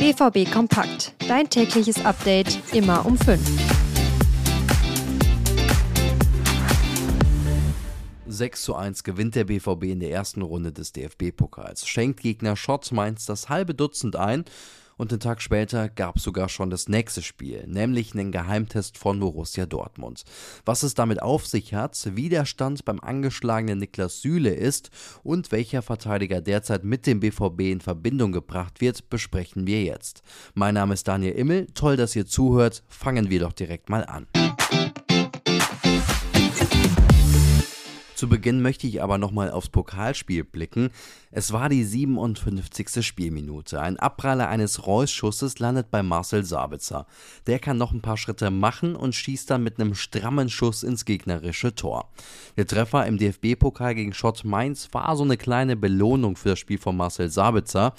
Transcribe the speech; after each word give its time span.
BVB 0.00 0.50
Kompakt. 0.50 1.12
Dein 1.28 1.50
tägliches 1.50 2.02
Update 2.06 2.58
immer 2.72 3.04
um 3.04 3.18
5. 3.18 3.38
6 8.26 8.62
zu 8.62 8.74
1 8.76 9.04
gewinnt 9.04 9.34
der 9.34 9.44
BVB 9.44 9.82
in 9.84 10.00
der 10.00 10.10
ersten 10.10 10.40
Runde 10.40 10.72
des 10.72 10.92
DFB-Pokals, 10.94 11.86
schenkt 11.86 12.20
Gegner 12.20 12.56
Schott 12.56 12.90
Mainz 12.92 13.26
das 13.26 13.50
halbe 13.50 13.74
Dutzend 13.74 14.16
ein 14.16 14.46
und 15.00 15.10
einen 15.12 15.20
Tag 15.20 15.40
später 15.40 15.88
gab 15.88 16.16
es 16.16 16.22
sogar 16.22 16.50
schon 16.50 16.68
das 16.68 16.86
nächste 16.86 17.22
Spiel, 17.22 17.64
nämlich 17.66 18.12
einen 18.12 18.32
Geheimtest 18.32 18.98
von 18.98 19.18
Borussia 19.18 19.64
Dortmund. 19.64 20.24
Was 20.66 20.82
es 20.82 20.92
damit 20.92 21.22
auf 21.22 21.46
sich 21.46 21.72
hat, 21.72 22.10
wie 22.14 22.28
der 22.28 22.44
Stand 22.44 22.84
beim 22.84 23.00
angeschlagenen 23.00 23.78
Niklas 23.78 24.20
Süle 24.20 24.50
ist 24.50 24.90
und 25.22 25.52
welcher 25.52 25.80
Verteidiger 25.80 26.42
derzeit 26.42 26.84
mit 26.84 27.06
dem 27.06 27.20
BVB 27.20 27.60
in 27.60 27.80
Verbindung 27.80 28.30
gebracht 28.30 28.82
wird, 28.82 29.08
besprechen 29.08 29.66
wir 29.66 29.82
jetzt. 29.84 30.20
Mein 30.52 30.74
Name 30.74 30.92
ist 30.92 31.08
Daniel 31.08 31.32
Immel, 31.32 31.68
toll, 31.72 31.96
dass 31.96 32.14
ihr 32.14 32.26
zuhört, 32.26 32.82
fangen 32.86 33.30
wir 33.30 33.40
doch 33.40 33.54
direkt 33.54 33.88
mal 33.88 34.04
an. 34.04 34.26
Zu 38.20 38.28
Beginn 38.28 38.60
möchte 38.60 38.86
ich 38.86 39.02
aber 39.02 39.16
nochmal 39.16 39.50
aufs 39.50 39.70
Pokalspiel 39.70 40.44
blicken. 40.44 40.90
Es 41.30 41.54
war 41.54 41.70
die 41.70 41.84
57. 41.84 43.02
Spielminute. 43.02 43.80
Ein 43.80 43.98
Abpraller 43.98 44.50
eines 44.50 44.86
Reus-Schusses 44.86 45.58
landet 45.58 45.90
bei 45.90 46.02
Marcel 46.02 46.44
Sabitzer. 46.44 47.06
Der 47.46 47.58
kann 47.58 47.78
noch 47.78 47.92
ein 47.92 48.02
paar 48.02 48.18
Schritte 48.18 48.50
machen 48.50 48.94
und 48.94 49.14
schießt 49.14 49.50
dann 49.50 49.62
mit 49.62 49.80
einem 49.80 49.94
strammen 49.94 50.50
Schuss 50.50 50.82
ins 50.82 51.06
gegnerische 51.06 51.74
Tor. 51.74 52.10
Der 52.58 52.66
Treffer 52.66 53.06
im 53.06 53.16
DFB-Pokal 53.16 53.94
gegen 53.94 54.12
Schott 54.12 54.44
Mainz 54.44 54.90
war 54.92 55.16
so 55.16 55.24
eine 55.24 55.38
kleine 55.38 55.76
Belohnung 55.76 56.36
für 56.36 56.50
das 56.50 56.58
Spiel 56.58 56.76
von 56.76 56.98
Marcel 56.98 57.30
Sabitzer, 57.30 57.94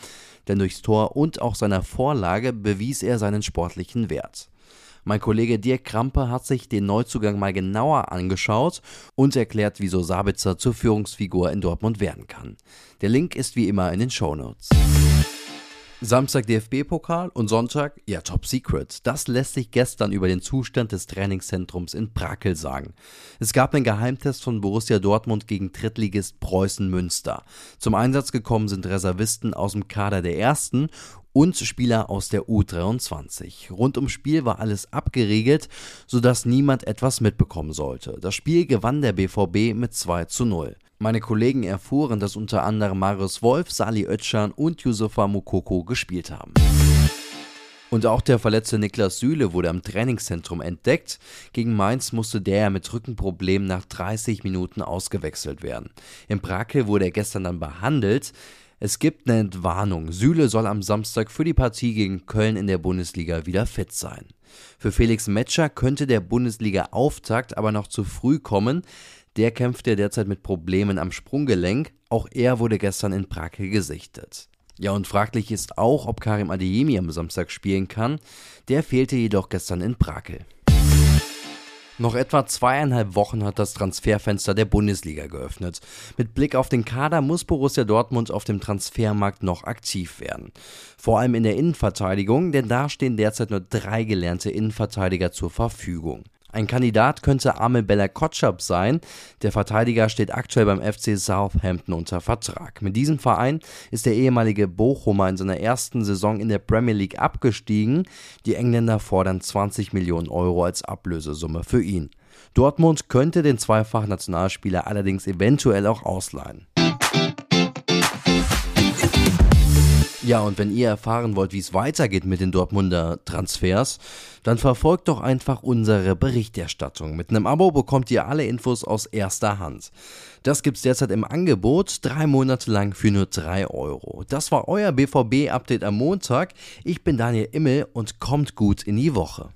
denn 0.48 0.60
durchs 0.60 0.84
Tor 0.84 1.16
und 1.18 1.42
auch 1.42 1.56
seiner 1.56 1.82
Vorlage 1.82 2.54
bewies 2.54 3.02
er 3.02 3.18
seinen 3.18 3.42
sportlichen 3.42 4.12
Wert. 4.12 4.51
Mein 5.04 5.20
Kollege 5.20 5.58
Dirk 5.58 5.84
Krampe 5.84 6.30
hat 6.30 6.46
sich 6.46 6.70
den 6.70 6.86
Neuzugang 6.86 7.40
mal 7.40 7.54
genauer 7.54 8.12
angeschaut 8.12 8.82
und 9.16 9.36
erklärt, 9.36 9.80
wieso 9.80 10.04
Sabitzer 10.04 10.58
zur 10.58 10.74
Führungsfigur 10.74 11.52
in 11.52 11.62
Dortmund 11.62 12.00
werden 12.00 12.28
kann. 12.28 12.58
Der 13.02 13.10
Link 13.10 13.36
ist 13.36 13.56
wie 13.56 13.68
immer 13.68 13.92
in 13.92 14.00
den 14.00 14.12
Shownotes. 14.12 14.70
Samstag 16.04 16.48
DFB-Pokal 16.48 17.30
und 17.30 17.48
Sonntag, 17.48 18.02
ja, 18.08 18.22
Top 18.22 18.48
Secret. 18.48 19.06
Das 19.06 19.28
lässt 19.28 19.54
sich 19.54 19.70
gestern 19.70 20.12
über 20.12 20.28
den 20.28 20.42
Zustand 20.42 20.92
des 20.94 21.06
Trainingszentrums 21.06 21.94
in 21.94 22.12
Brakel 22.12 22.56
sagen. 22.56 22.96
Es 23.40 23.54
gab 23.54 23.76
einen 23.76 23.84
Geheimtest 23.84 24.42
von 24.42 24.62
Borussia 24.62 24.98
Dortmund 24.98 25.48
gegen 25.48 25.72
Drittligist 25.72 26.40
Preußen 26.40 26.90
Münster. 26.90 27.44
Zum 27.78 27.94
Einsatz 27.94 28.32
gekommen 28.32 28.68
sind 28.68 28.88
Reservisten 28.88 29.54
aus 29.54 29.74
dem 29.74 29.88
Kader 29.88 30.24
der 30.24 30.40
ersten 30.40 30.90
und 31.34 31.56
Spieler 31.58 32.10
aus 32.10 32.30
der 32.30 32.44
U23. 32.44 33.72
Rund 33.72 33.98
ums 33.98 34.12
Spiel 34.12 34.46
war 34.46 34.60
alles 34.60 34.92
abgeregelt, 34.92 35.70
sodass 36.08 36.46
niemand 36.46 36.88
etwas 36.88 37.22
mitbekommen 37.22 37.74
sollte. 37.74 38.18
Das 38.22 38.36
Spiel 38.36 38.66
gewann 38.66 39.02
der 39.02 39.14
BVB 39.14 39.74
mit 39.74 39.94
2 39.94 40.26
zu 40.26 40.46
0. 40.46 40.76
Meine 41.00 41.20
Kollegen 41.20 41.64
erfuhren, 41.64 42.20
dass 42.20 42.36
unter 42.36 42.64
anderem 42.64 43.00
Marius 43.00 43.42
Wolf, 43.42 43.72
Sali 43.72 44.06
Özcan 44.06 44.52
und 44.52 44.82
Yusufa 44.82 45.28
Mukoko 45.28 45.84
gespielt 45.84 46.30
haben. 46.30 46.54
Und 47.92 48.06
auch 48.06 48.22
der 48.22 48.40
verletzte 48.40 48.80
Niklas 48.80 49.20
Süle 49.20 49.52
wurde 49.52 49.70
am 49.70 49.82
Trainingszentrum 49.82 50.62
entdeckt. 50.62 51.20
Gegen 51.52 51.76
Mainz 51.76 52.14
musste 52.14 52.40
der 52.40 52.70
mit 52.70 52.92
Rückenproblemen 52.94 53.68
nach 53.68 53.84
30 53.84 54.46
Minuten 54.46 54.82
ausgewechselt 54.82 55.62
werden. 55.62 55.90
In 56.30 56.40
Brakel 56.40 56.88
wurde 56.88 57.06
er 57.06 57.12
gestern 57.12 57.44
dann 57.44 57.60
behandelt. 57.60 58.32
Es 58.84 58.98
gibt 58.98 59.30
eine 59.30 59.40
Entwarnung. 59.40 60.12
Süle 60.12 60.50
soll 60.50 60.66
am 60.66 60.82
Samstag 60.82 61.30
für 61.30 61.44
die 61.44 61.54
Partie 61.54 61.94
gegen 61.94 62.26
Köln 62.26 62.56
in 62.56 62.66
der 62.66 62.80
Bundesliga 62.80 63.46
wieder 63.46 63.68
fit 63.68 63.92
sein. 63.92 64.26
Für 64.80 64.92
Felix 64.92 65.28
Metscher 65.28 65.70
könnte 65.70 66.08
der 66.08 66.20
Bundesliga-Auftakt 66.20 67.60
aber 67.60 67.72
noch 67.72 67.86
zu 67.86 68.04
früh 68.04 68.40
kommen. 68.40 68.82
Der 69.36 69.52
kämpft 69.52 69.86
ja 69.86 69.94
derzeit 69.94 70.28
mit 70.28 70.42
Problemen 70.42 70.98
am 70.98 71.12
Sprunggelenk. 71.12 71.94
Auch 72.10 72.28
er 72.32 72.58
wurde 72.58 72.80
gestern 72.80 73.14
in 73.14 73.28
Brakel 73.28 73.70
gesichtet. 73.70 74.50
Ja, 74.80 74.94
und 74.94 75.06
fraglich 75.06 75.52
ist 75.52 75.78
auch, 75.78 76.08
ob 76.08 76.20
Karim 76.20 76.50
Adeyemi 76.50 76.98
am 76.98 77.12
Samstag 77.12 77.52
spielen 77.52 77.88
kann. 77.88 78.20
Der 78.68 78.82
fehlte 78.82 79.16
jedoch 79.16 79.50
gestern 79.50 79.82
in 79.82 79.94
Brakel. 79.94 80.40
Noch 81.98 82.16
etwa 82.16 82.46
zweieinhalb 82.46 83.16
Wochen 83.16 83.44
hat 83.44 83.60
das 83.60 83.74
Transferfenster 83.74 84.54
der 84.54 84.66
Bundesliga 84.66 85.28
geöffnet. 85.28 85.80
Mit 86.18 86.34
Blick 86.34 86.56
auf 86.56 86.70
den 86.70 86.86
Kader 86.86 87.22
muss 87.22 87.44
Borussia 87.44 87.84
Dortmund 87.84 88.32
auf 88.32 88.44
dem 88.44 88.60
Transfermarkt 88.60 89.44
noch 89.44 89.64
aktiv 89.66 90.20
werden. 90.20 90.52
Vor 90.98 91.20
allem 91.20 91.36
in 91.36 91.44
der 91.44 91.58
Innenverteidigung, 91.58 92.52
denn 92.52 92.68
da 92.68 92.90
stehen 92.90 93.18
derzeit 93.18 93.52
nur 93.52 93.62
drei 93.62 94.04
gelernte 94.04 94.50
Innenverteidiger 94.50 95.32
zur 95.32 95.50
Verfügung. 95.50 96.24
Ein 96.52 96.68
Kandidat 96.68 97.24
könnte 97.24 97.60
Amel 97.60 97.84
Bella 97.84 98.08
Kotschap 98.08 98.62
sein. 98.62 99.02
Der 99.42 99.52
Verteidiger 99.52 100.10
steht 100.10 100.34
aktuell 100.34 100.66
beim 100.66 100.82
FC 100.82 101.18
Southampton 101.18 101.94
unter 101.94 102.22
Vertrag. 102.22 102.82
Mit 102.82 102.96
diesem 102.96 103.20
Verein 103.20 103.60
ist 103.92 104.06
der 104.06 104.16
ehemalige 104.16 104.68
Bochumer 104.68 105.30
in 105.30 105.38
seiner 105.38 105.60
ersten 105.60 106.04
Saison 106.04 106.40
in 106.40 106.50
der 106.50 106.60
Premier 106.60 106.94
League 106.94 107.20
abgestiegen. 107.20 108.08
Die 108.46 108.56
Engländer 108.56 109.00
fordern 109.00 109.42
20 109.42 109.94
Millionen 109.94 110.30
Euro 110.30 110.66
als 110.66 110.84
Ablösesumme 110.84 111.64
für 111.64 111.82
ihn. 111.82 112.10
Dortmund 112.54 113.08
könnte 113.08 113.44
den 113.44 113.58
Zweifach-Nationalspieler 113.58 114.88
allerdings 114.88 115.28
eventuell 115.28 115.88
auch 115.88 116.04
ausleihen. 116.04 116.68
Ja, 120.24 120.42
und 120.42 120.60
wenn 120.60 120.76
ihr 120.76 120.88
erfahren 120.88 121.36
wollt, 121.36 121.52
wie 121.52 121.58
es 121.58 121.74
weitergeht 121.74 122.26
mit 122.26 122.42
den 122.42 122.52
Dortmunder 122.52 123.18
Transfers, 123.26 123.98
dann 124.44 124.60
verfolgt 124.60 125.08
doch 125.08 125.20
einfach 125.20 125.64
unsere 125.64 126.16
Berichterstattung. 126.16 127.16
Mit 127.16 127.32
einem 127.32 127.48
Abo 127.48 127.72
bekommt 127.72 128.12
ihr 128.12 128.28
alle 128.28 128.46
Infos 128.46 128.84
aus 128.84 129.08
erster 129.08 129.58
Hand. 129.58 129.92
Das 130.44 130.62
gibt's 130.62 130.84
derzeit 130.84 131.10
im 131.10 131.24
Angebot, 131.24 131.98
drei 132.04 132.28
Monate 132.28 132.70
lang 132.70 132.94
für 132.94 133.10
nur 133.10 133.26
drei 133.26 133.66
Euro. 133.66 134.24
Das 134.30 134.52
war 134.52 134.68
euer 134.68 134.92
BVB-Update 134.92 135.84
am 135.84 135.98
Montag. 135.98 136.54
Ich 136.84 137.04
bin 137.04 137.18
Daniel 137.18 137.50
Immel 137.52 137.88
und 137.92 138.20
kommt 138.20 138.54
gut 138.54 138.84
in 138.84 138.98
die 138.98 139.16
Woche. 139.16 139.50